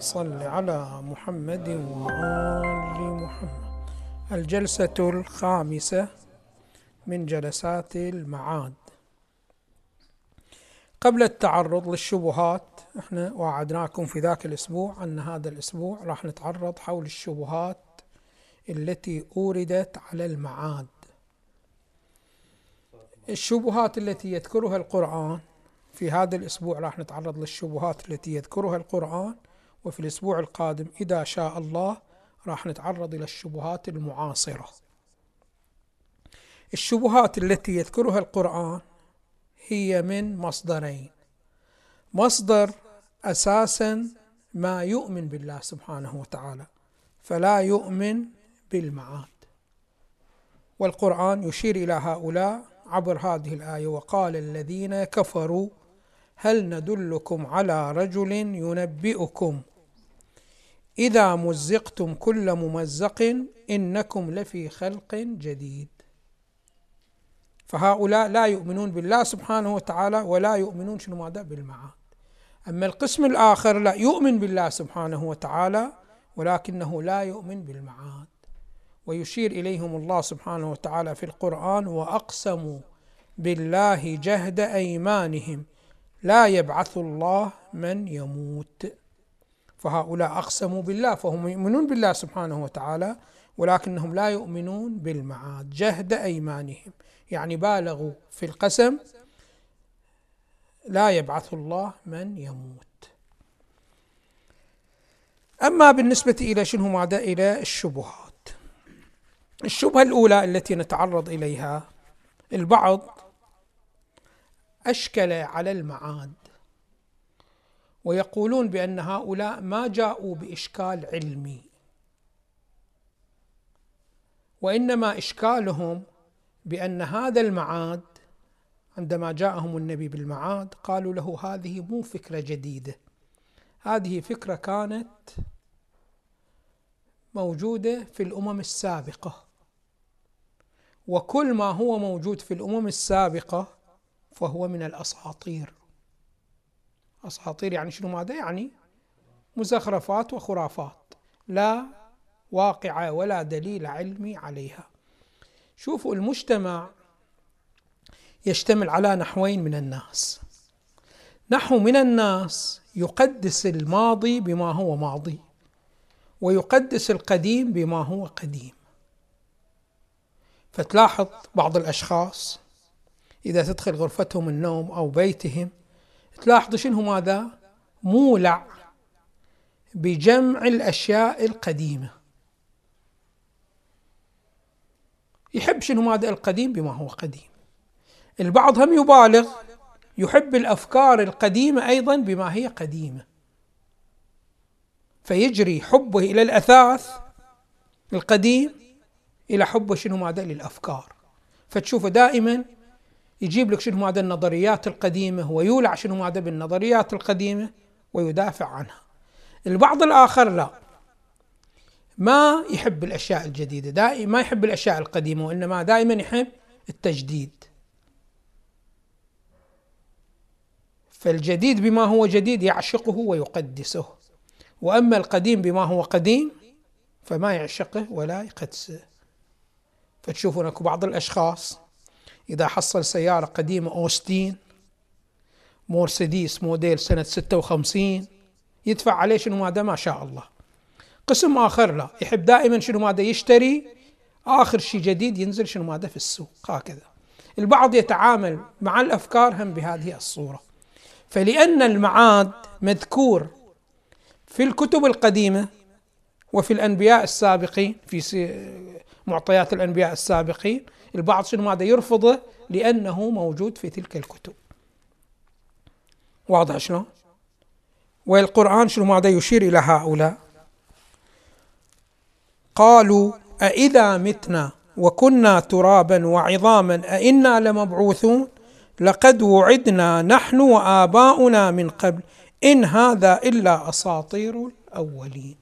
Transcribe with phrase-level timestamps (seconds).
[0.00, 3.50] صل على محمد وآل محمد.
[4.32, 6.08] الجلسة الخامسة
[7.06, 8.72] من جلسات المعاد.
[11.00, 17.78] قبل التعرض للشبهات إحنا وعدناكم في ذاك الأسبوع أن هذا الأسبوع راح نتعرض حول الشبهات
[18.68, 20.86] التي أوردت على المعاد.
[23.28, 25.40] الشبهات التي يذكرها القرآن
[25.92, 29.34] في هذا الأسبوع راح نتعرض للشبهات التي يذكرها القرآن
[29.84, 31.96] وفي الأسبوع القادم إذا شاء الله
[32.46, 34.68] راح نتعرض إلى الشبهات المعاصرة.
[36.72, 38.80] الشبهات التي يذكرها القرآن
[39.66, 41.10] هي من مصدرين.
[42.14, 42.70] مصدر
[43.24, 44.08] أساسا
[44.54, 46.66] ما يؤمن بالله سبحانه وتعالى
[47.22, 48.24] فلا يؤمن
[48.72, 49.28] بالمعاد.
[50.78, 55.68] والقرآن يشير إلى هؤلاء عبر هذه الآية وقال الذين كفروا
[56.36, 59.60] هل ندلكم على رجل ينبئكم
[60.98, 63.36] إذا مزقتم كل ممزق
[63.70, 65.88] إنكم لفي خلق جديد.
[67.66, 71.90] فهؤلاء لا يؤمنون بالله سبحانه وتعالى ولا يؤمنون شنو ماذا بالمعاد.
[72.68, 75.92] أما القسم الآخر لا يؤمن بالله سبحانه وتعالى
[76.36, 78.26] ولكنه لا يؤمن بالمعاد.
[79.06, 82.78] ويشير إليهم الله سبحانه وتعالى في القرآن وأقسموا
[83.38, 85.64] بالله جهد أيمانهم
[86.22, 88.92] لا يبعث الله من يموت.
[89.80, 93.16] فهؤلاء أقسموا بالله فهم يؤمنون بالله سبحانه وتعالى
[93.58, 96.92] ولكنهم لا يؤمنون بالمعاد جهد أيمانهم.
[97.30, 98.98] يعني بالغوا في القسم
[100.88, 103.10] لا يبعث الله من يموت.
[105.62, 108.48] أما بالنسبة إلى شنو ماذا؟ إلى الشبهات.
[109.64, 111.88] الشبهة الأولى التي نتعرض إليها
[112.52, 113.20] البعض
[114.86, 116.39] أشكل على المعاد.
[118.04, 121.62] ويقولون بأن هؤلاء ما جاءوا بإشكال علمي.
[124.62, 126.02] وإنما إشكالهم
[126.64, 128.00] بأن هذا المعاد
[128.98, 132.96] عندما جاءهم النبي بالمعاد قالوا له هذه مو فكرة جديدة.
[133.80, 135.30] هذه فكرة كانت
[137.34, 139.44] موجودة في الأمم السابقة.
[141.06, 143.66] وكل ما هو موجود في الأمم السابقة
[144.32, 145.79] فهو من الأساطير.
[147.24, 148.70] أساطير يعني شنو ماذا يعني؟
[149.56, 151.14] مزخرفات وخرافات.
[151.48, 151.86] لا
[152.52, 154.86] واقع ولا دليل علمي عليها.
[155.76, 156.90] شوفوا المجتمع
[158.46, 160.40] يشتمل على نحوين من الناس.
[161.50, 165.40] نحو من الناس يقدس الماضي بما هو ماضي
[166.40, 168.72] ويقدس القديم بما هو قديم.
[170.72, 172.60] فتلاحظ بعض الأشخاص
[173.46, 175.70] إذا تدخل غرفتهم النوم أو بيتهم
[176.42, 177.58] تلاحظ شنو ماذا؟
[178.02, 178.66] مولع
[179.94, 182.10] بجمع الأشياء القديمة.
[185.54, 187.50] يحب شنو ماذا؟ القديم بما هو قديم.
[188.40, 189.48] البعض هم يبالغ
[190.18, 193.24] يحب الأفكار القديمة أيضا بما هي قديمة.
[195.24, 197.10] فيجري حبه إلى الأثاث
[198.12, 198.74] القديم
[199.50, 201.12] إلى حبه شنو ماذا؟ للأفكار.
[201.68, 202.64] فتشوفه دائما
[203.40, 207.70] يجيب لك شنو هذا النظريات القديمة ويولع شنو هذا بالنظريات القديمة
[208.12, 209.00] ويدافع عنها.
[209.66, 210.70] البعض الآخر لا.
[212.18, 216.46] ما يحب الأشياء الجديدة دائما ما يحب الأشياء القديمة وإنما دائما يحب
[216.88, 217.64] التجديد.
[221.10, 224.06] فالجديد بما هو جديد يعشقه ويقدسه.
[224.82, 226.50] وأما القديم بما هو قديم
[227.22, 229.04] فما يعشقه ولا يقدسه.
[230.22, 231.78] فتشوفون أكو بعض الأشخاص
[232.50, 234.56] إذا حصل سيارة قديمة أوستين
[235.88, 238.26] مرسيدس موديل سنة 56
[238.86, 240.42] يدفع عليه شنو ماذا؟ ما شاء الله.
[241.26, 243.86] قسم آخر لا يحب دائما شنو ماذا؟ يشتري.
[244.46, 246.50] آخر شيء جديد ينزل شنو ماذا؟ في السوق.
[246.68, 247.02] هكذا.
[247.58, 250.60] البعض يتعامل مع الأفكار هم بهذه الصورة.
[251.30, 252.50] فلأن المعاد
[252.82, 253.46] مذكور
[254.46, 255.68] في الكتب القديمة
[256.52, 258.48] وفي الأنبياء السابقين في
[259.26, 262.38] معطيات الأنبياء السابقين البعض شنو ماذا يرفضه؟
[262.70, 264.52] لأنه موجود في تلك الكتب.
[266.48, 267.04] واضح شلون؟
[268.26, 270.36] والقرآن شنو ماذا يشير إلى هؤلاء؟
[272.74, 278.48] قالوا أإذا متنا وكنا ترابا وعظاما أإنا لمبعوثون؟
[279.00, 282.22] لقد وعدنا نحن وآباؤنا من قبل.
[282.64, 285.56] إن هذا إلا أساطير الأولين.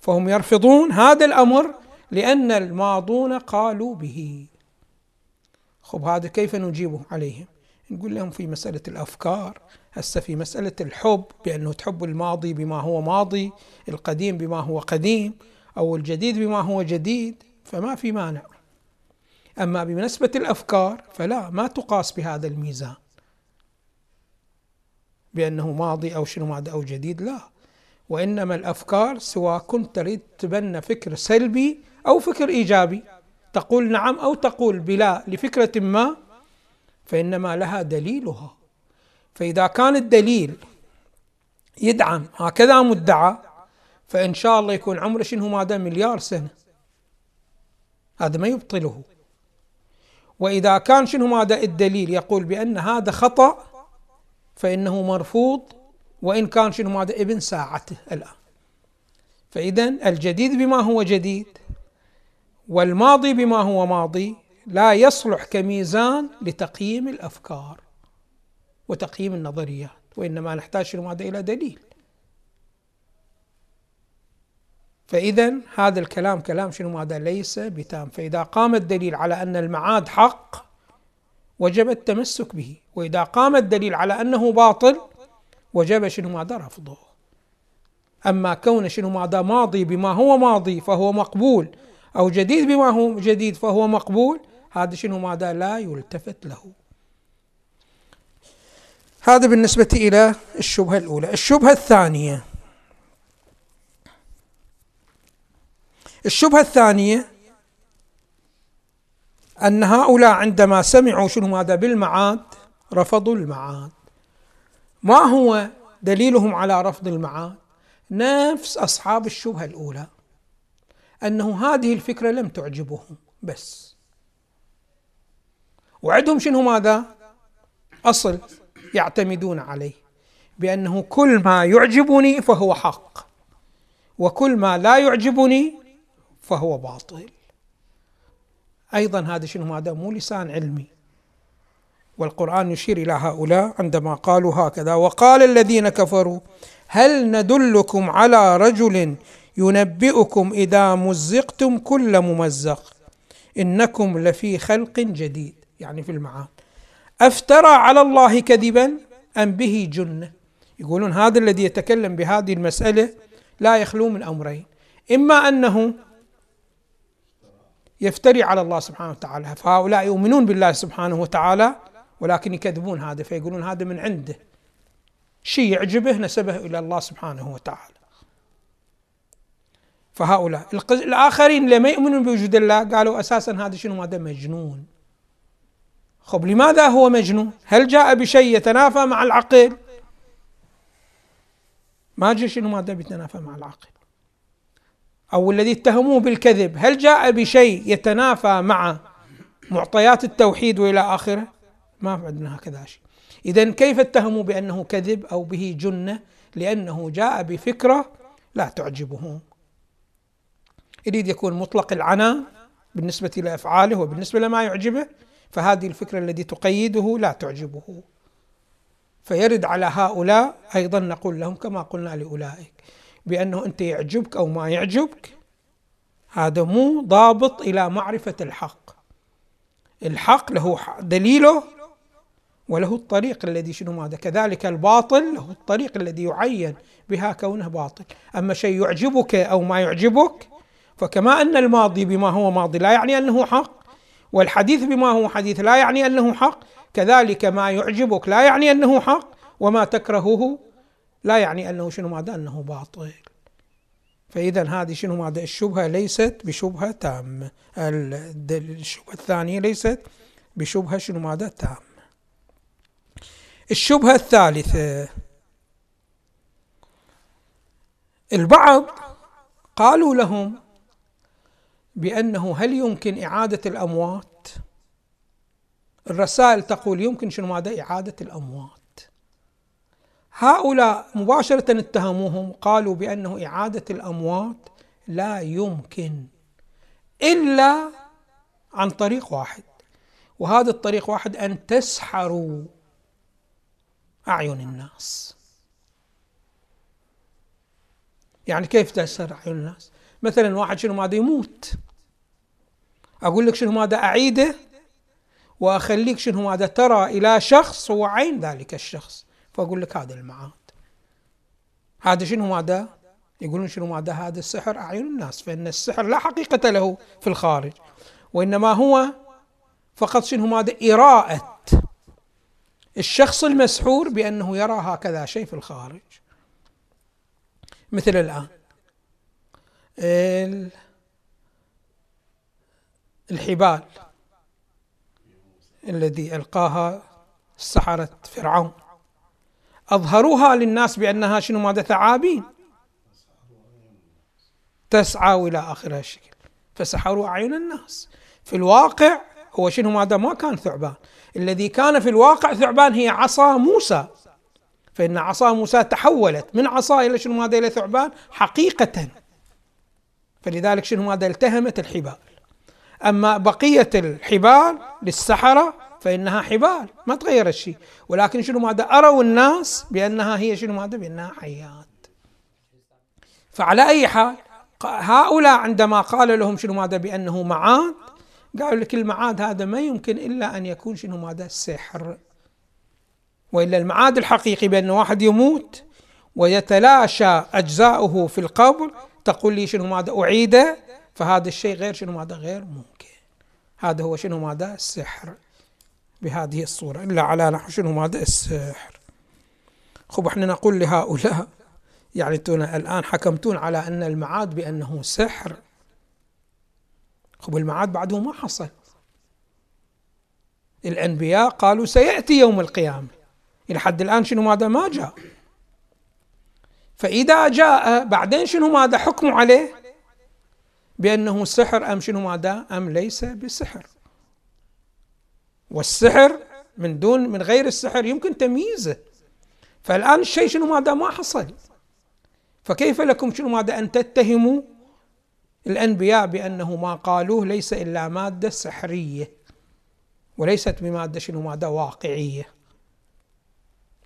[0.00, 1.74] فهم يرفضون هذا الأمر
[2.10, 4.46] لأن الماضون قالوا به.
[5.86, 7.46] خب هذا كيف نجيبه عليهم؟
[7.90, 9.58] نقول لهم في مسألة الأفكار
[9.92, 13.52] هسه في مسألة الحب بأنه تحب الماضي بما هو ماضي
[13.88, 15.34] القديم بما هو قديم
[15.76, 18.42] أو الجديد بما هو جديد فما في مانع.
[19.60, 22.94] أما بمناسبة الأفكار فلا ما تقاس بهذا الميزان.
[25.34, 27.40] بأنه ماضي أو شنو ماضي أو جديد لا.
[28.08, 33.02] وإنما الأفكار سواء كنت تريد تبنى فكر سلبي أو فكر إيجابي.
[33.56, 36.16] تقول نعم أو تقول بلا لفكرة ما
[37.06, 38.56] فإنما لها دليلها.
[39.34, 40.54] فإذا كان الدليل
[41.82, 43.36] يدعم هكذا مدعى
[44.08, 46.48] فإن شاء الله يكون عمره شنو؟ ماذا مليار سنة.
[48.20, 49.02] هذا ما يبطله.
[50.40, 53.64] وإذا كان شنو؟ ماذا الدليل يقول بأن هذا خطأ
[54.56, 55.62] فإنه مرفوض
[56.22, 58.36] وإن كان شنو؟ ماذا ابن ساعته الآن.
[59.50, 61.46] فإذا الجديد بما هو جديد.
[62.68, 64.36] والماضي بما هو ماضي
[64.66, 67.80] لا يصلح كميزان لتقييم الأفكار
[68.88, 71.78] وتقييم النظريات وإنما نحتاج شنو ماذا إلى دليل.
[75.06, 78.08] فاذا هذا الكلام كلام شنو ماذا ليس بتام.
[78.08, 80.66] فإذا قام الدليل على أن المعاد حق
[81.58, 82.76] وجب التمسك به.
[82.94, 85.00] وإذا قام الدليل على أنه باطل
[85.74, 86.96] وجب شنو ماذا؟ رفضه.
[88.26, 91.68] أما كون شنو ماذا ماضي بما هو ماضي فهو مقبول
[92.16, 94.40] أو جديد بما هو جديد فهو مقبول
[94.70, 96.72] هذا شنو ماذا لا يلتفت له.
[99.20, 101.32] هذا بالنسبة إلى الشبهة الأولى.
[101.32, 102.44] الشبهة الثانية.
[106.26, 107.26] الشبهة الثانية
[109.62, 112.40] أن هؤلاء عندما سمعوا شنو ماذا بالمعاد
[112.94, 113.90] رفضوا المعاد.
[115.02, 115.68] ما هو
[116.02, 117.54] دليلهم على رفض المعاد؟
[118.10, 120.06] نفس أصحاب الشبهة الأولى.
[121.22, 123.16] أنه هذه الفكرة لم تعجبهم.
[123.42, 123.96] بس.
[126.02, 127.04] وعندهم شنو ماذا؟
[128.04, 128.38] أصل
[128.94, 129.92] يعتمدون عليه.
[130.58, 133.26] بأنه كل ما يعجبني فهو حق.
[134.18, 135.74] وكل ما لا يعجبني
[136.40, 137.26] فهو باطل.
[138.94, 140.86] أيضا هذا شنو هذا مو لسان علمي.
[142.18, 144.94] والقرآن يشير إلى هؤلاء عندما قالوا هكذا.
[144.94, 146.40] وقال الذين كفروا
[146.88, 149.16] هل ندلكم على رجل
[149.56, 152.92] ينبئكم إذا مزقتم كل ممزق.
[153.58, 155.54] إنكم لفي خلق جديد.
[155.80, 156.46] يعني في المعاد
[157.20, 158.92] أفترى على الله كذبا
[159.36, 160.32] أم به جنة.
[160.78, 163.10] يقولون هذا الذي يتكلم بهذه المسألة
[163.60, 164.66] لا يخلو من أمرين.
[165.12, 165.94] إما أنه
[168.00, 169.56] يفتري على الله سبحانه وتعالى.
[169.56, 171.76] فهؤلاء يؤمنون بالله سبحانه وتعالى
[172.20, 173.22] ولكن يكذبون هذا.
[173.22, 174.38] فيقولون هذا من عنده.
[175.42, 177.95] شيء يعجبه نسبه إلى الله سبحانه وتعالى.
[180.16, 184.84] فهؤلاء الآخرين اللي ما يؤمنون بوجود الله قالوا أساسا هذا شنو هذا مجنون
[186.20, 189.76] خب لماذا هو مجنون هل جاء بشيء يتنافى مع العقل
[192.16, 193.88] ما جاء شنو ماذا بيتنافى مع العقل
[195.32, 198.98] أو الذي اتهموه بالكذب هل جاء بشيء يتنافى مع
[199.70, 201.48] معطيات التوحيد وإلى آخره؟
[202.00, 203.00] ما عندنا هكذا شيء.
[203.46, 206.20] اذا كيف اتهموا بأنه كذب أو به جنة؟
[206.54, 208.12] لأنه جاء بفكرة
[208.54, 209.40] لا تعجبهم.
[211.06, 212.42] يريد يكون مطلق العناء
[212.94, 215.06] بالنسبة إلى افعاله وبالنسبة لما يعجبه
[215.50, 218.02] فهذه الفكرة التي تقيده لا تعجبه.
[219.24, 222.72] فيرد على هؤلاء أيضا نقول لهم كما قلنا لأولئك
[223.26, 225.36] بأنه أنت يعجبك أو ما يعجبك
[226.32, 228.90] هذا مو ضابط إلى معرفة الحق.
[230.02, 231.62] الحق له دليله
[232.68, 236.74] وله الطريق الذي شنو ماذا؟ كذلك الباطل له الطريق الذي يعين
[237.08, 238.04] بها كونه باطل.
[238.36, 240.48] أما شيء يعجبك أو ما يعجبك
[240.96, 243.76] فكما أن الماضي بما هو ماضي لا يعني أنه حق
[244.32, 246.60] والحديث بما هو حديث لا يعني أنه حق
[246.94, 249.28] كذلك ما يعجبك لا يعني أنه حق
[249.60, 250.58] وما تكرهه
[251.24, 253.12] لا يعني أنه شنو ماذا؟ أنه باطل.
[254.28, 260.00] فإذا هذه شنو ماذا؟ الشبهة ليست بشبهة تامه الشبهة الثانية ليست
[260.56, 261.76] بشبهة شنو ماذا؟ تامه
[263.70, 265.08] الشبهة الثالثة
[268.32, 268.86] البعض
[269.76, 270.65] قالوا لهم
[271.96, 274.48] بأنه هل يمكن إعادة الأموات؟
[276.10, 279.00] الرسائل تقول يمكن شنو ماذا؟ إعادة الأموات.
[280.32, 284.68] هؤلاء مباشرة اتهموهم قالوا بأنه إعادة الأموات
[285.08, 286.26] لا يمكن
[287.22, 287.90] إلا
[288.72, 289.62] عن طريق واحد
[290.38, 292.64] وهذا الطريق واحد أن تسحروا
[294.28, 295.36] أعين الناس.
[298.46, 299.90] يعني كيف تسحر أعين الناس؟
[300.22, 301.74] مثلا واحد شنو ماذا؟ يموت.
[303.22, 304.54] أقول لك شنو ماذا أعيده
[305.60, 310.50] وأخليك شنو ماذا ترى إلى شخص هو عين ذلك الشخص فأقول لك هذا المعاد.
[312.00, 312.88] هذا شنو ماذا؟
[313.40, 317.72] يقولون شنو ماذا؟ هذا السحر أعين الناس فإن السحر لا حقيقة له في الخارج
[318.32, 319.06] وإنما هو
[319.96, 321.60] فقط شنو ماذا؟ إراءة
[322.98, 326.00] الشخص المسحور بأنه يرى هكذا شيء في الخارج.
[327.92, 328.46] مثل الآن
[333.30, 333.82] الحبال
[335.88, 337.02] الذي ألقاها
[337.56, 338.72] سحرة فرعون.
[339.88, 342.42] أظهروها للناس بأنها شنو؟ ماذا؟ ثعابين.
[344.90, 346.30] تسعى إلى آخر الشكل.
[346.74, 348.08] فسحروا أعين الناس.
[348.44, 349.20] في الواقع
[349.54, 350.94] هو شنو؟ ماذا؟ ما كان ثعبان.
[351.36, 354.06] الذي كان في الواقع ثعبان هي عصا موسى.
[354.94, 359.08] فإن عصا موسى تحولت من عصا إلى شنو؟ ماذا؟ إلى ثعبان حقيقة.
[360.42, 362.16] فلذلك شنو؟ ماذا؟ التهمت الحبال.
[363.04, 367.76] أما بقية الحبال للسحرة فإنها حبال ما تغير الشيء.
[368.08, 371.86] ولكن شنو ماذا؟ أروا الناس بأنها هي شنو ماذا؟ بأنها حيات.
[373.52, 374.34] فعلى أي حال
[374.84, 377.94] هؤلاء عندما قال لهم شنو ماذا؟ بأنه معاد
[378.60, 382.16] قالوا لك المعاد هذا ما يمكن إلا أن يكون شنو ماذا؟ السحر
[383.52, 385.82] وإلا المعاد الحقيقي بأن واحد يموت
[386.36, 388.90] ويتلاشى أجزاؤه في القبر
[389.24, 390.56] تقول لي شنو ماذا؟ أعيد
[391.16, 393.16] فهذا الشيء غير شنو ماذا؟ غير ممكن.
[393.76, 395.34] هذا هو شنو ماذا؟ السحر.
[396.22, 397.02] بهذه الصورة.
[397.02, 399.00] إلا على نحو شنو ماذا؟ السحر.
[400.08, 401.48] خب إحنا نقول لهؤلاء
[402.14, 405.56] يعني الآن حكمتون على أن المعاد بأنه سحر.
[407.38, 408.68] خب المعاد بعده ما حصل.
[410.84, 413.08] الأنبياء قالوا سيأتي يوم القيامة.
[413.70, 415.14] إلى حد الآن شنو ماذا؟ ما جاء.
[416.96, 419.85] فإذا جاء بعدين شنو ماذا؟ حكم عليه؟
[420.98, 423.86] بأنه سحر أم شنو ماذا؟ أم ليس بسحر.
[425.70, 426.38] والسحر
[426.78, 428.96] من دون من غير السحر يمكن تمييزه.
[429.82, 431.54] فالآن الشيء شنو ماذا؟ ما حصل.
[432.64, 434.62] فكيف لكم شنو ماذا؟ أن تتهموا
[435.66, 439.30] الأنبياء بأنه ما قالوه ليس إلا مادة سحرية
[440.38, 442.48] وليست بمادة شنو مادة واقعية.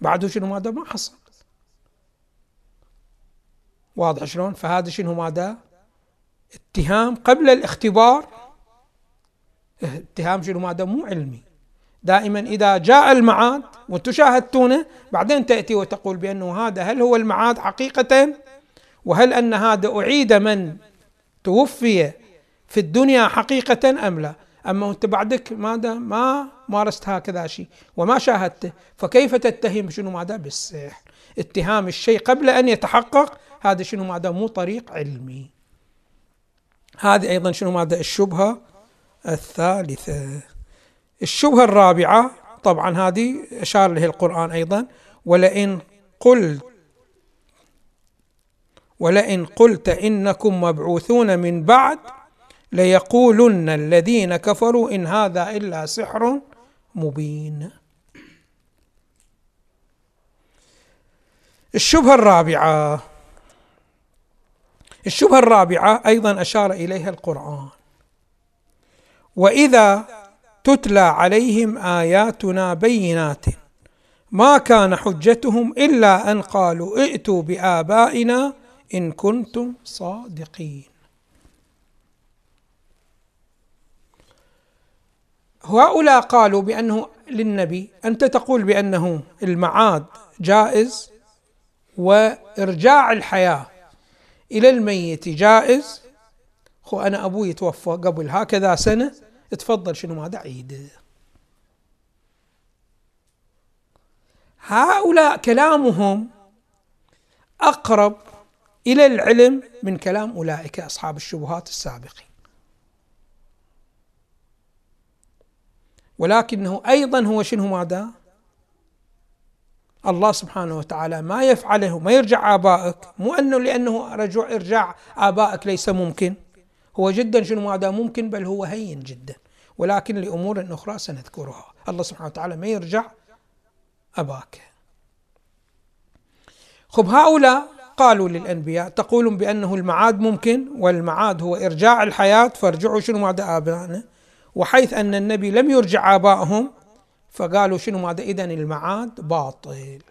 [0.01, 1.13] بعده شنو مادة ما حصل.
[3.97, 5.70] واضح شلون؟ فهذا شنو ماذا؟
[6.55, 8.29] اتهام قبل الاختبار.
[9.83, 11.43] اتهام شنو؟ ماذا مو علمي.
[12.03, 18.35] دائما إذا جاء المعاد وأنتم شاهدتونه بعدين تأتي وتقول بأنه هذا هل هو المعاد حقيقة؟
[19.05, 20.77] وهل أن هذا أعيد من
[21.45, 22.11] توفي
[22.69, 24.35] في الدنيا حقيقة أم لا؟
[24.67, 27.67] أما أنت بعدك ماذا؟ ما مارست هكذا شيء
[27.97, 31.03] وما شاهدته فكيف تتهم شنو ماذا؟ بالسحر.
[31.39, 35.60] اتهام الشيء قبل أن يتحقق هذا شنو ماذا؟ مو طريق علمي.
[37.01, 38.61] هذه أيضا شنو ماذا الشبهة
[39.29, 40.41] الثالثة.
[41.23, 42.31] الشبهة الرابعة
[42.63, 44.87] طبعا هذه أشار له القرآن أيضا
[45.27, 45.79] ولئن
[46.21, 46.65] قلت
[49.01, 51.99] ولئن قلت إنكم مبعوثون من بعد
[52.73, 56.41] ليقولن الذين كفروا إن هذا إلا سحر
[56.95, 57.71] مبين.
[61.75, 63.03] الشبهة الرابعة
[65.07, 67.69] الشبهة الرابعة أيضا أشار إليها القرآن.
[69.37, 70.05] وإذا
[70.65, 73.45] تتلى عليهم آياتنا بينات
[74.31, 78.53] ما كان حجتهم إلا أن قالوا ائتوا بآبائنا
[78.95, 80.85] إن كنتم صادقين.
[85.65, 90.05] هؤلاء قالوا بأنه للنبي أنت تقول بأنه المعاد
[90.41, 91.11] جائز
[91.99, 93.70] وإرجاع الحياة
[94.53, 96.03] إلى الميت جائز؟
[96.83, 99.15] خو أنا أبوي توفى قبل هكذا سنة.
[99.51, 100.91] تفضل شنو ماذا؟ عيد.
[104.67, 106.31] هؤلاء كلامهم
[107.61, 108.17] أقرب
[108.87, 112.27] إلى العلم من كلام أولئك أصحاب الشبهات السابقين.
[116.19, 118.20] ولكنه أيضا هو شنو ماذا؟
[120.07, 122.97] الله سبحانه وتعالى ما يفعله ما يرجع آبائك.
[123.19, 126.35] مو أنه لأنه رجوع إرجاع آبائك ليس ممكن.
[126.97, 129.35] هو جدا شنو ماذا ممكن بل هو هين جدا.
[129.79, 131.65] ولكن لأمور أخرى سنذكرها.
[131.89, 133.05] الله سبحانه وتعالى ما يرجع
[134.17, 134.61] أباك
[136.89, 142.49] خب هؤلاء قالوا للأنبياء تقولون بأنه المعاد ممكن والمعاد هو إرجاع الحياة.
[142.49, 144.05] فارجعوا شنو ماذا آبائنا؟
[144.55, 146.71] وحيث أن النبي لم يرجع آبائهم
[147.31, 150.03] فقالوا شنو ماذا؟ إذا المعاد باطل.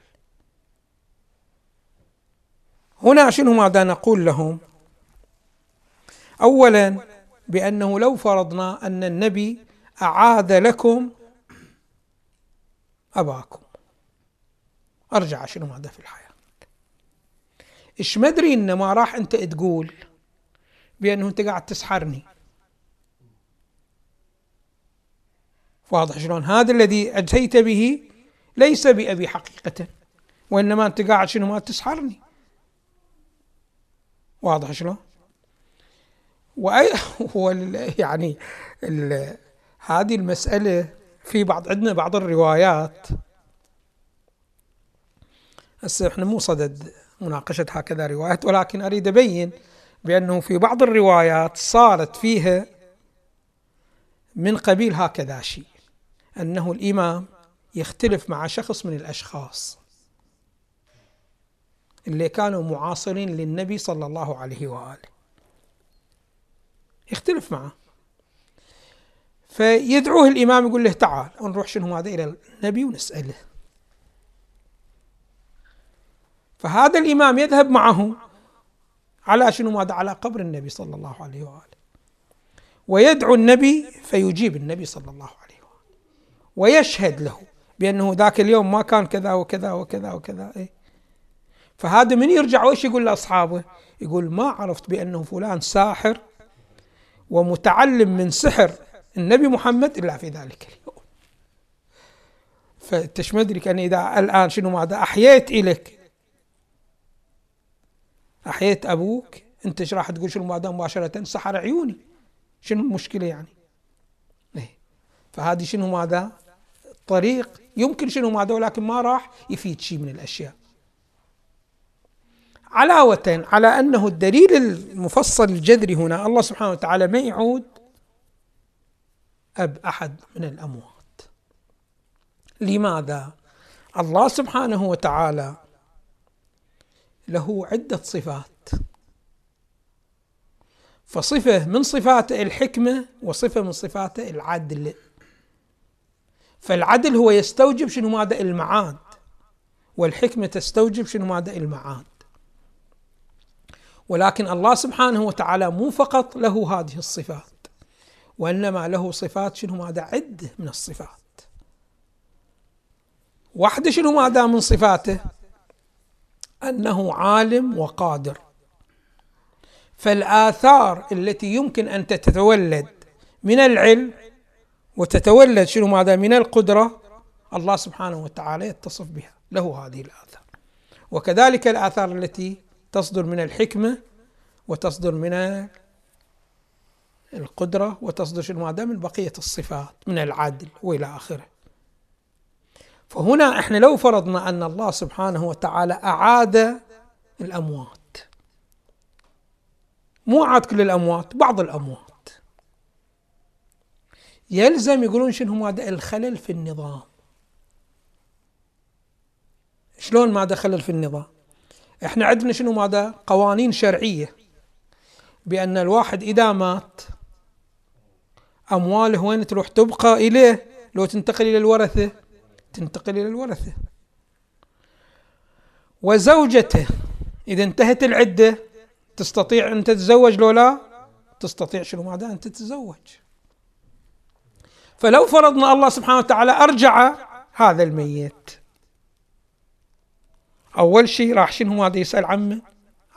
[3.03, 4.59] هنا شنو ماذا نقول لهم؟
[6.41, 6.97] أولا
[7.47, 9.59] بأنه لو فرضنا أن النبي
[10.01, 11.09] أعاد لكم
[13.15, 13.61] أباكم.
[15.13, 16.29] أرجع شنو ماذا في الحياة.
[17.99, 19.93] إيش مدري ان ما راح أنت تقول
[20.99, 22.25] بأنه أنت قاعد تسحرني.
[25.91, 28.01] واضح شلون؟ هذا الذي أتيت به
[28.57, 29.87] ليس بأبي حقيقة
[30.51, 32.19] وإنما أنت قاعد شنو ما تسحرني.
[34.41, 34.97] واضح شلون؟
[36.57, 36.89] وأي
[37.35, 37.51] هو
[37.99, 38.37] يعني
[39.79, 40.89] هذه المسألة
[41.23, 43.07] في بعض عندنا بعض الروايات.
[45.83, 49.51] هسه إحنا مو صدد مناقشة هكذا روايات ولكن أريد أبين
[50.03, 52.65] بأنه في بعض الروايات صارت فيها
[54.35, 55.68] من قبيل هكذا شيء.
[56.39, 57.25] أنه الإمام
[57.75, 59.79] يختلف مع شخص من الأشخاص.
[62.07, 65.09] اللي كانوا معاصرين للنبي صلى الله عليه وآله.
[67.11, 67.71] يختلف معه.
[69.49, 73.35] فيدعوه الإمام يقول له تعال نروح شنو هذا إلى النبي ونسأله.
[76.57, 78.15] فهذا الإمام يذهب معه
[79.27, 81.79] على شنو ماذا؟ على قبر النبي صلى الله عليه وآله.
[82.87, 85.48] ويدعو النبي فيجيب النبي صلى الله عليه وآله
[86.59, 87.41] ويشهد له
[87.79, 90.69] بأنه ذاك اليوم ما كان كذا وكذا وكذا وكذا إيه؟
[91.77, 93.63] فهذا من يرجع وإيش يقول لأصحابه؟
[94.01, 96.19] يقول ما عرفت بأنه فلان ساحر
[97.29, 98.71] ومتعلم من سحر
[99.17, 100.99] النبي محمد إلا في ذلك اليوم.
[103.41, 105.99] أدري أنا إذا الآن شنو ماذا؟ أحييت إليك.
[108.47, 109.35] أحييت أبوك.
[109.65, 111.97] أنت إيش راح تقول؟ شنو ماذا؟ مباشرة سحر عيوني.
[112.61, 113.47] شنو المشكلة يعني؟
[114.55, 114.77] إيه؟
[115.31, 116.38] فهذه شنو ماذا؟
[117.09, 120.53] طريق يمكن شنو ماذا ولكن ما راح يفيد شيء من الأشياء.
[122.71, 127.63] علاوة على أنه الدليل المفصل الجذري هنا الله سبحانه وتعالى ما يعود
[129.57, 131.21] أب أحد من الأموات.
[132.61, 133.33] لماذا؟
[133.97, 135.55] الله سبحانه وتعالى
[137.27, 138.69] له عدة صفات.
[141.05, 144.93] فصفة من صفاته الحكمة وصفة من صفاته العدل.
[146.59, 148.97] فالعدل هو يستوجب شنو ماذا المعاد
[149.97, 152.05] والحكمة تستوجب شنو ماذا المعاد.
[154.09, 157.67] ولكن الله سبحانه وتعالى مو فقط له هذه الصفات
[158.37, 161.41] وإنما له صفات شنو ماذا عدة من الصفات.
[163.55, 165.19] واحدة شنو ماذا من صفاته؟
[166.63, 168.37] أنه عالم وقادر.
[169.97, 172.87] فالآثار التي يمكن أن تتولد
[173.43, 174.13] من العلم
[174.97, 177.01] وتتولد شنو ماذا؟ من القدرة
[177.53, 179.31] الله سبحانه وتعالى يتصف بها.
[179.51, 180.41] له هذه الآثار.
[181.11, 182.57] وكذلك الآثار التي
[182.91, 183.97] تصدر من الحكمة
[184.67, 185.67] وتصدر من
[187.33, 191.45] القدرة وتصدر شنو ماذا؟ من بقية الصفات من العدل وإلى آخره.
[193.09, 196.79] فهنا إحنا لو فرضنا أن الله سبحانه وتعالى أعاد
[197.41, 198.17] الأموات
[200.27, 202.08] مو أعاد كل الأموات بعض الأموات.
[204.51, 207.01] يلزم يقولون شنو هذا الخلل في النظام.
[209.99, 211.25] شلون ما خلل في النظام؟
[212.05, 214.35] إحنا عندنا شنو ماذا قوانين شرعية.
[215.45, 217.01] بأن الواحد إذا مات
[218.71, 220.65] أمواله وين تروح؟ تبقى إليه.
[220.95, 222.11] لو تنتقل إلى الورثة
[222.73, 223.73] تنتقل إلى الورثة.
[226.01, 226.87] وزوجته
[227.47, 228.57] إذا انتهت العدة
[229.17, 230.81] تستطيع أن تتزوج لو لا؟
[231.39, 232.95] تستطيع شنو ماذا أن تتزوج.
[234.99, 237.15] فلو فرضنا الله سبحانه وتعالى أرجع
[237.53, 238.49] هذا الميت.
[240.77, 242.61] أول شيء راح شنو هذا يسأل عمه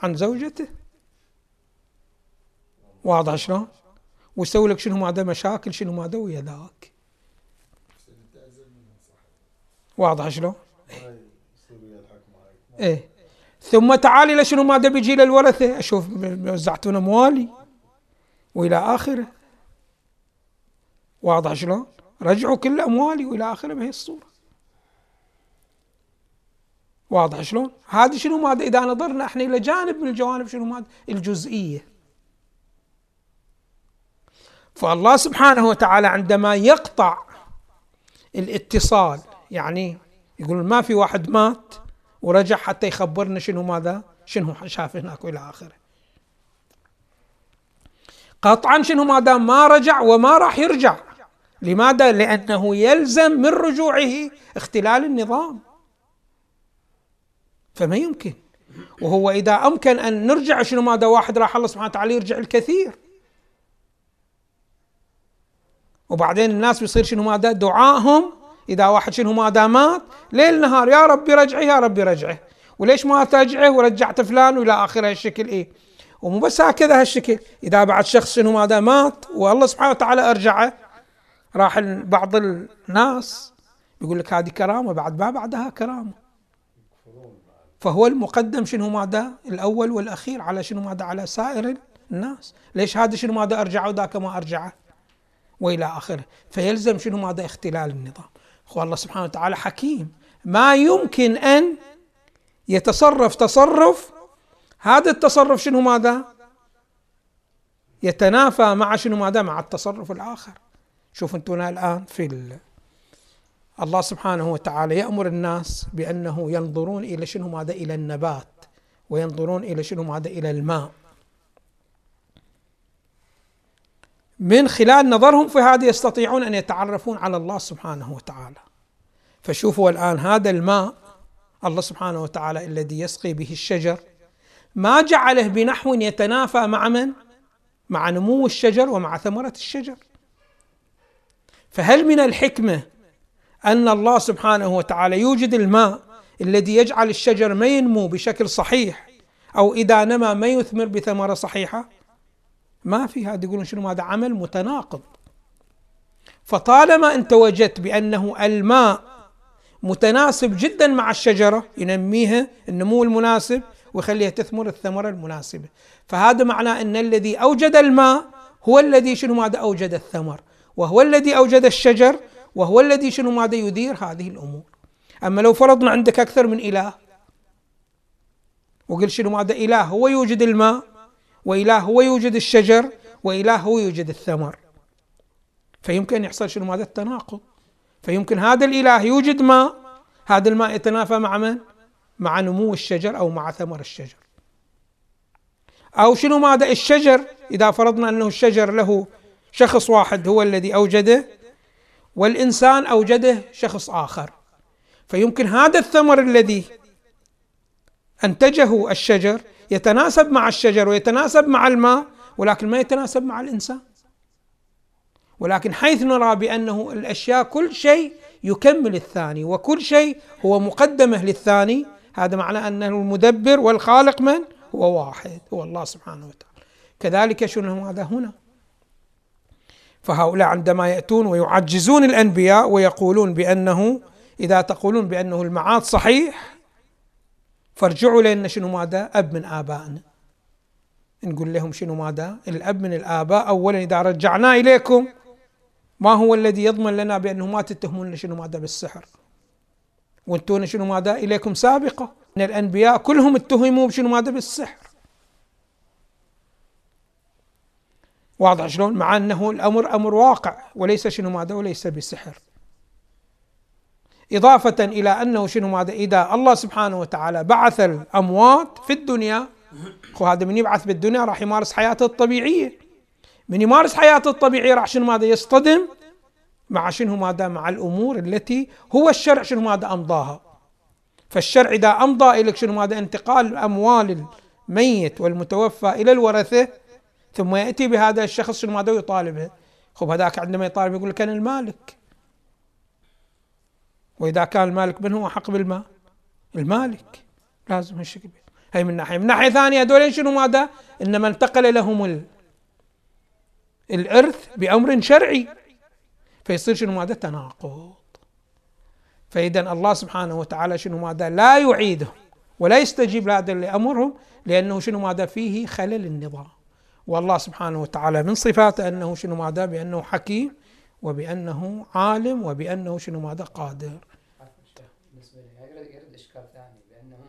[0.03, 0.67] عن زوجته.
[3.03, 3.67] واضح شلون؟
[4.35, 6.91] ويسوي لك شنو؟ هذا مشاكل شنو هذا ويا ذاك.
[9.97, 10.53] واضح شلون؟
[12.79, 13.09] إيه.
[13.61, 17.49] ثم تعالي لشنو ماذا بيجي للورثه أشوف وزعتون أموالي.
[18.55, 19.27] وإلى آخره.
[21.23, 21.85] واضح شلون؟
[22.21, 24.27] رجعوا كل أموالي وإلى اخره بهي الصورة.
[27.09, 31.85] واضح شلون؟ هذه شنو ماذا إذا نظرنا إحنا إلى جانب من الجوانب شنو ماذا؟ الجزئية.
[34.75, 37.17] فالله سبحانه وتعالى عندما يقطع
[38.35, 39.19] الاتصال
[39.51, 39.97] يعني
[40.39, 41.75] يقول ما في واحد مات
[42.21, 45.71] ورجع حتى يخبرنا شنو ماذا؟ شنو شاف هناك وإلى آخره.
[48.41, 51.12] قطعا شنو ما دام ما رجع وما راح يرجع
[51.63, 55.59] لماذا؟ لأنه يلزم من رجوعه اختلال النظام.
[57.75, 58.33] فما يمكن.
[59.01, 62.91] وهو إذا أمكن أن نرجع شنو ماذا؟ واحد راح الله سبحانه وتعالى يرجع الكثير.
[66.09, 68.33] وبعدين الناس بيصير شنو ماذا؟ دعائهم
[68.69, 70.01] إذا واحد شنو ما مات.
[70.31, 72.39] ليل نهار يا ربي رجعه يا ربي رجعه.
[72.79, 75.67] وليش ما ترجعه ورجعت فلان وإلى آخره هالشكل إيه.
[76.21, 77.39] ومو بس هكذا هالشكل.
[77.63, 80.82] إذا بعد شخص شنو ماذا؟ مات والله سبحانه وتعالى أرجعه.
[81.55, 83.53] راح بعض الناس
[84.01, 86.11] يقول لك هذه كرامة بعد ما بعدها كرامة.
[87.79, 91.77] فهو المقدم شنو ماذا؟ الأول والأخير على شنو ماذا؟ على سائر
[92.11, 92.53] الناس.
[92.75, 94.73] ليش هذا شنو ماذا أرجعه وذاك ما أرجعه؟
[95.59, 96.23] وإلى آخره.
[96.51, 98.29] فيلزم شنو ماذا؟ اختلال النظام.
[98.69, 100.11] هو الله سبحانه وتعالى حكيم.
[100.45, 101.77] ما يمكن أن
[102.67, 104.11] يتصرف تصرف
[104.79, 106.25] هذا التصرف شنو ماذا؟
[108.03, 110.51] يتنافى مع شنو ماذا؟ مع التصرف الآخر.
[111.13, 112.49] شوف أنتم الآن في
[113.81, 118.47] الله سبحانه وتعالى يأمر الناس بأنه ينظرون إلى شنو ماذا إلى النبات
[119.09, 120.91] وينظرون إلى شنو ماذا إلى الماء.
[124.39, 128.59] من خلال نظرهم في هذا يستطيعون أن يتعرفون على الله سبحانه وتعالى.
[129.43, 130.93] فشوفوا الآن هذا الماء
[131.65, 133.99] الله سبحانه وتعالى الذي يسقي به الشجر
[134.75, 137.09] ما جعله بنحو يتنافى مع من؟
[137.89, 139.95] مع نمو الشجر ومع ثمرة الشجر.
[141.73, 142.81] فهل من الحكمة
[143.65, 145.99] أن الله سبحانه وتعالى يوجد الماء
[146.41, 149.07] الذي يجعل الشجر ما ينمو بشكل صحيح
[149.57, 151.89] أو إذا نما ما يثمر بثمرة صحيحة؟
[152.85, 155.01] ما في هذا يقولون شنو؟ هذا عمل متناقض.
[156.43, 159.01] فطالما أنت وجدت بأنه الماء
[159.83, 163.61] متناسب جدا مع الشجرة ينميها النمو المناسب
[163.93, 165.65] ويخليها تثمر الثمرة المناسبة.
[166.07, 168.25] فهذا معناه أن الذي أوجد الماء
[168.63, 170.41] هو الذي شنو؟ ماذا أوجد الثمر.
[170.77, 172.19] وهو الذي أوجد الشجر
[172.55, 174.63] وهو الذي شنو ماذا يدير؟ هذه الأمور.
[175.23, 176.93] أما لو فرضنا عندك أكثر من إله
[178.89, 180.83] وقل شنو ماذا؟ إله هو يوجد الماء
[181.45, 182.89] وإله هو يوجد الشجر
[183.23, 184.55] وإله هو يوجد الثمر.
[185.81, 187.39] فيمكن أن يحصل شنو ماذا؟ التناقض.
[188.03, 189.75] فيمكن هذا الإله يوجد ماء
[190.25, 191.57] هذا الماء يتنافى مع من؟
[192.19, 194.15] مع نمو الشجر أو مع ثمر الشجر.
[195.95, 199.07] أو شنو ماذا؟ الشجر إذا فرضنا أنه الشجر له
[199.53, 201.25] شخص واحد هو الذي أوجده
[202.15, 204.31] والإنسان أوجده شخص آخر.
[205.07, 206.63] فيمكن هذا الثمر الذي
[208.23, 212.05] أنتجه الشجر يتناسب مع الشجر ويتناسب مع الماء
[212.37, 213.79] ولكن ما يتناسب مع الإنسان.
[215.39, 218.13] ولكن حيث نرى بأنه الأشياء كل شيء
[218.43, 221.85] يكمل الثاني وكل شيء هو مقدمة للثاني.
[222.13, 224.39] هذا معنى أنه المدبر والخالق من؟
[224.75, 226.65] هو واحد هو الله سبحانه وتعالى.
[226.99, 228.42] كذلك شنو هذا هنا؟
[230.03, 234.01] فهؤلاء عندما يأتون ويعجزون الأنبياء ويقولون بأنه
[234.39, 236.55] إذا تقولون بأنه المعاد صحيح
[237.75, 240.01] فارجعوا لنا شنو ماذا؟ أب من آبائنا.
[241.23, 245.07] نقول لهم شنو ماذا؟ الأب من الآباء أولا إذا رجعنا إليكم
[245.99, 249.05] ما هو الذي يضمن لنا بأنه ما تتهمون شنو ماذا بالسحر؟
[250.27, 252.11] وأنتون شنو ماذا؟ إليكم سابقة.
[252.37, 254.82] إن الأنبياء كلهم اتهموا بشنو ماذا بالسحر.
[258.39, 262.39] واضح شلون؟ مع أنه الأمر أمر واقع وليس شنو ماذا وليس بسحر
[264.31, 269.47] إضافة إلى أنه شنو ماذا إذا الله سبحانه وتعالى بعث الأموات في الدنيا
[270.21, 272.79] هذا من يبعث بالدنيا راح يمارس حياته الطبيعية.
[273.49, 275.87] من يمارس حياته الطبيعية راح شنو ماذا يصطدم؟
[276.69, 280.41] مع شنو ماذا؟ مع الأمور التي هو الشرع شنو ماذا أمضاها.
[281.29, 284.25] فالشرع إذا أمضى إليك شنو ماذا؟ انتقال أموال
[284.69, 286.67] الميت والمتوفى إلى الورثة
[287.33, 289.51] ثم يأتي بهذا الشخص شنو ماذا يطالبه؟
[289.95, 291.97] خب هذاك عندما يطالب يقول لك أنا المالك.
[294.19, 295.83] وإذا كان المالك من هو؟ حق بالمال.
[296.55, 297.23] المالك.
[297.69, 298.29] لازم هالشكل
[298.73, 299.17] هي من ناحية.
[299.17, 300.69] من ناحية ثانية هذول شنو ماذا؟
[301.01, 302.25] إنما انتقل لهم ال...
[303.91, 305.47] الإرث بأمر شرعي.
[306.45, 307.93] فيصير شنو ماذا؟ تناقض.
[309.29, 312.07] فإذا الله سبحانه وتعالى شنو ماذا؟ لا يعيده
[312.59, 314.13] ولا يستجيب لهذا اللي أمرهم
[314.45, 316.47] لأنه شنو ماذا؟ فيه خلل النظام.
[317.07, 320.55] والله سبحانه وتعالى من صفاته أنه شنو ماذا؟ بأنه حكيم
[321.01, 323.99] وبأنه عالم وبأنه شنو ماذا؟ قادر.
[325.13, 327.19] بالنسبة لي يرد إشكال ثاني بأنه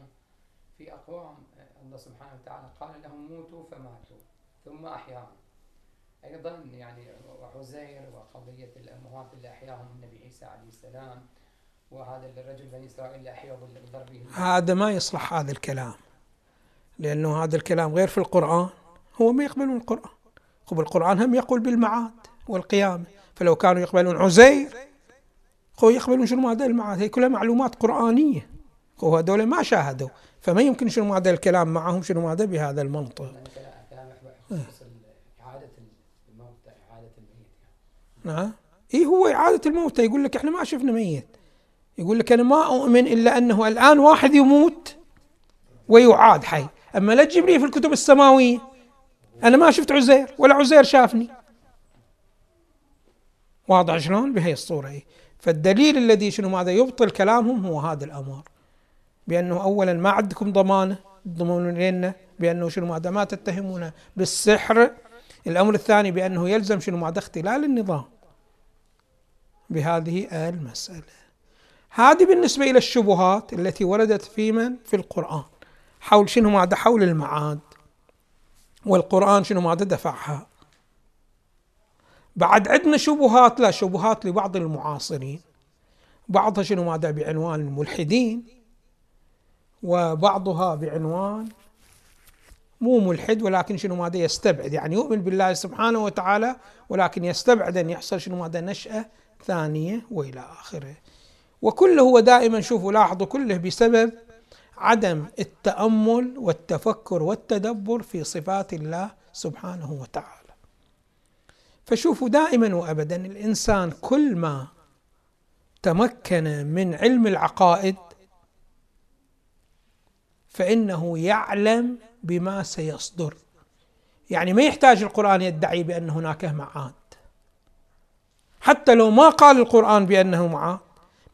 [0.78, 1.34] في أقوام
[1.82, 4.16] الله سبحانه وتعالى قال لهم موتوا فماتوا
[4.64, 5.36] ثم أحياهم.
[6.24, 7.06] أيضا يعني
[7.42, 11.26] وحزير وقضية الأموات اللي أحياهم النبي عيسى عليه السلام
[11.90, 15.94] وهذا الرجل بني إسرائيل اللي أحياه بضربه هذا ما يصلح هذا الكلام.
[16.98, 18.68] لأنه هذا الكلام غير في القرآن.
[19.20, 20.10] هو ما يقبلون القرآن.
[20.66, 22.12] خب القرآن هم يقول بالمعاد
[22.48, 23.04] والقيامة.
[23.34, 24.68] فلو كانوا يقبلون عزير
[25.84, 28.48] هو يقبلون شنو هذا المعاد؟ هي كلها معلومات قرآنية.
[29.00, 30.08] هو هذول ما شاهدوا.
[30.40, 33.22] فما يمكن شنو هذا الكلام معهم شنو هذا بهذا المنطق.
[33.22, 33.38] إعادة
[35.40, 35.68] إعادة
[37.18, 38.52] الميت نعم.
[38.94, 41.26] اي هو إعادة الموتى يقول لك إحنا ما شفنا ميت.
[41.98, 44.96] يقول لك أنا ما أؤمن إلا أنه الآن واحد يموت
[45.88, 46.66] ويعاد حي.
[46.96, 48.73] أما لا تجيب لي في الكتب السماوية.
[49.42, 51.30] أنا ما شفت عزير ولا عزير شافني.
[53.68, 55.04] واضح شلون؟ بهي الصورة إيه؟
[55.38, 58.42] فالدليل الذي شنو ماذا يبطل كلامهم هو هذا الأمر.
[59.26, 64.90] بأنه اولا ما عندكم ضمانة تضمنون لنا بأنه شنو ماذا ما تتهمونه بالسحر.
[65.46, 68.04] الأمر الثاني بأنه يلزم شنو ماذا اختلال النظام
[69.70, 71.02] بهذه المسألة.
[71.90, 75.44] هذه بالنسبة إلى الشبهات التي وردت في من؟ في القرآن.
[76.00, 77.58] حول شنو ماذا؟ حول المعاد.
[78.86, 80.46] والقرآن شنو ماذا دفعها
[82.36, 85.40] بعد عندنا شبهات لا شبهات لبعض المعاصرين.
[86.28, 88.44] بعضها شنو ماذا؟ بعنوان الملحدين
[89.82, 91.48] وبعضها بعنوان
[92.80, 94.72] مو ملحد ولكن شنو ماذا؟ يستبعد.
[94.72, 96.56] يعني يؤمن بالله سبحانه وتعالى
[96.88, 99.06] ولكن يستبعد أن يحصل شنو ماذا؟ نشأة
[99.44, 100.94] ثانية وإلى آخره.
[101.62, 104.12] وكله هو دائما شوفوا لاحظوا كله بسبب
[104.78, 110.54] عدم التأمل والتفكر والتدبر في صفات الله سبحانه وتعالى.
[111.84, 114.66] فشوفوا دائما وابدا الإنسان كل ما
[115.82, 117.96] تمكن من علم العقائد
[120.48, 123.34] فإنه يعلم بما سيصدر.
[124.30, 126.92] يعني ما يحتاج القرآن يدعي بأن هناك معاد.
[128.60, 130.78] حتى لو ما قال القرآن بأنه معاد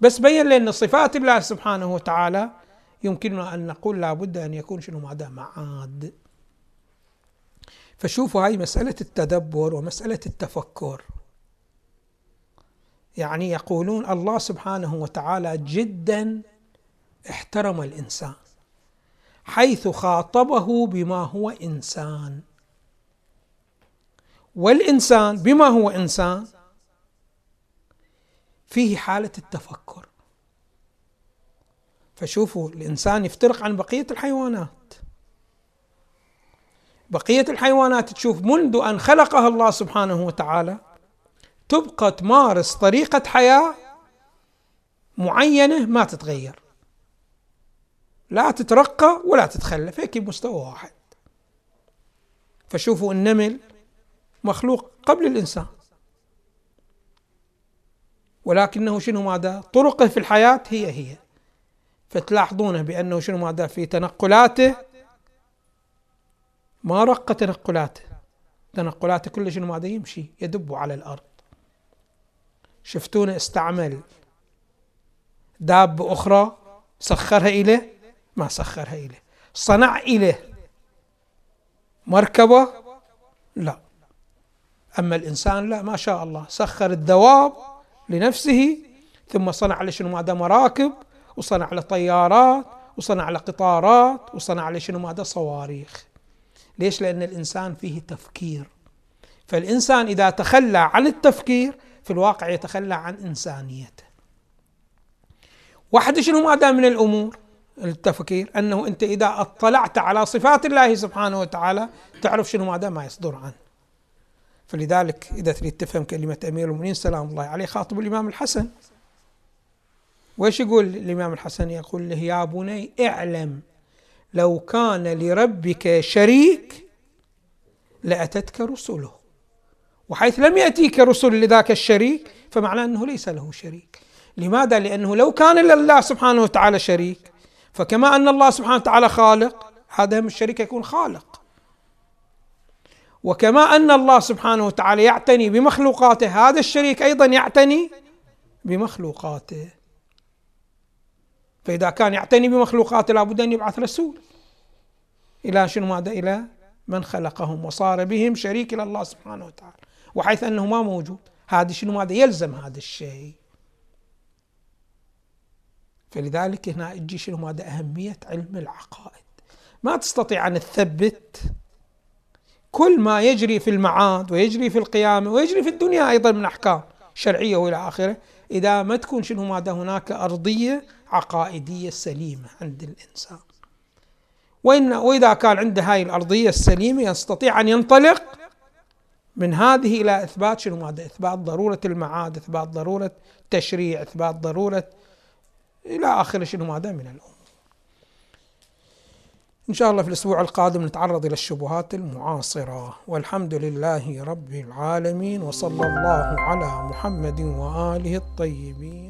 [0.01, 2.51] بس بين لنا صفات الله سبحانه وتعالى
[3.03, 6.13] يمكننا أن نقول لابد أن يكون شنو ماذا معاد.
[7.99, 11.03] فشوفوا هاي مسألة التدبر ومسألة التفكر.
[13.17, 16.43] يعني يقولون الله سبحانه وتعالى جدا
[17.31, 18.35] احترم الإنسان
[19.45, 22.41] حيث خاطبه بما هو إنسان.
[24.57, 26.47] والإنسان بما هو إنسان
[28.67, 30.10] فيه حالة التفكر.
[32.21, 34.95] فشوفوا الإنسان يفترق عن بقية الحيوانات.
[37.11, 40.79] بقية الحيوانات تشوف منذ أن خلقها الله سبحانه وتعالى
[41.69, 43.75] تبقى تمارس طريقة حياة
[45.19, 46.59] معينة ما تتغير.
[48.31, 50.93] لا تترقى ولا تتخلف هيك بمستوى واحد.
[52.69, 53.61] فشوفوا النمل
[54.45, 55.67] مخلوق قبل الإنسان.
[58.45, 61.17] ولكنه شنو ماذا؟ طرقه في الحياة هي هي.
[62.11, 64.77] فتلاحظونه بأنه شنو ماذا في تنقلاته؟
[66.85, 68.03] ما رق تنقلاته.
[68.73, 71.23] تنقلاته كل شنو ماذا يمشي يدب على الأرض.
[72.85, 74.01] شفتونه؟ استعمل
[75.61, 76.57] دابة أخرى
[77.01, 77.93] سخرها إليه؟
[78.37, 79.23] ما سخرها إليه.
[79.55, 80.51] صنع إليه.
[82.07, 82.69] مركبة؟
[83.57, 83.79] لا.
[84.99, 86.47] أما الإنسان لا ما شاء الله.
[86.49, 87.53] سخر الدواب
[88.09, 88.79] لنفسه
[89.29, 90.93] ثم صنع له شنو ماذا مراكب
[91.41, 92.65] وصنع له طيارات
[92.97, 96.05] وصنع له قطارات وصنع له شنو ماذا صواريخ.
[96.79, 98.69] ليش؟ لأن الإنسان فيه تفكير.
[99.47, 104.05] فالإنسان إذا تخلى عن التفكير في الواقع يتخلى عن إنسانيته.
[105.93, 107.39] واحدة شنو ماذا من الأمور؟
[107.79, 111.89] التفكير أنه أنت إذا اطلعت على صفات الله سبحانه وتعالى
[112.23, 113.55] تعرف شنو ماذا ما يصدر عنه.
[114.67, 118.69] فلذلك إذا تريد تفهم كلمة أمير المؤمنين سلام الله عليه خاطب الإمام الحسن.
[120.39, 123.61] وإيش يقول الإمام الحسن؟ يقول له يا بني اعلم
[124.35, 126.87] لو كان لربك شريك
[128.05, 129.13] لأتتك رسله
[130.09, 133.99] وحيث لم يأتيك رسل لذاك الشريك فمعناه أنه ليس له شريك.
[134.37, 137.33] لماذا؟ لأنه لو كان لله سبحانه وتعالى شريك
[137.73, 141.41] فكما أن الله سبحانه وتعالى خالق هذا الشريك يكون خالق.
[143.25, 147.91] وكما أن الله سبحانه وتعالى يعتني بمخلوقاته هذا الشريك أيضا يعتني
[148.65, 149.80] بمخلوقاته.
[151.65, 154.21] فإذا كان يعتني بمخلوقاته لابد أن يبعث رسول.
[155.45, 156.45] إلى شنو ماذا؟ إلى
[156.89, 159.77] من خلقهم وصار بهم شريك إلى الله سبحانه وتعالى
[160.15, 161.19] وحيث أنه ما موجود.
[161.49, 163.35] هذا شنو ماذا؟ يلزم هذا الشيء.
[166.11, 169.25] فلذلك هنا يجي شنو ماذا؟ أهمية علم العقائد.
[169.83, 171.43] ما تستطيع أن تثبت
[172.71, 176.83] كل ما يجري في المعاد ويجري في القيامة ويجري في الدنيا أيضا من أحكام
[177.15, 178.17] شرعية وإلى آخره.
[178.51, 183.39] إذا ما تكون شنو ماذا هناك؟ أرضية عقائدية سليمة عند الإنسان.
[184.65, 188.23] وإن وإذا كان عنده هاي الأرضية السليمة يستطيع أن ينطلق
[189.37, 193.11] من هذه إلى إثبات شنو ماذا؟ إثبات ضرورة المعاد إثبات ضرورة
[193.51, 194.85] تشريع إثبات ضرورة
[195.87, 197.40] إلى آخر شنو ماذا؟ من الأمور.
[199.71, 202.95] إن شاء الله في الأسبوع القادم نتعرض إلى الشبهات المعاصرة.
[203.09, 209.10] والحمد لله رب العالمين وصلى الله على محمد وآله الطيبين.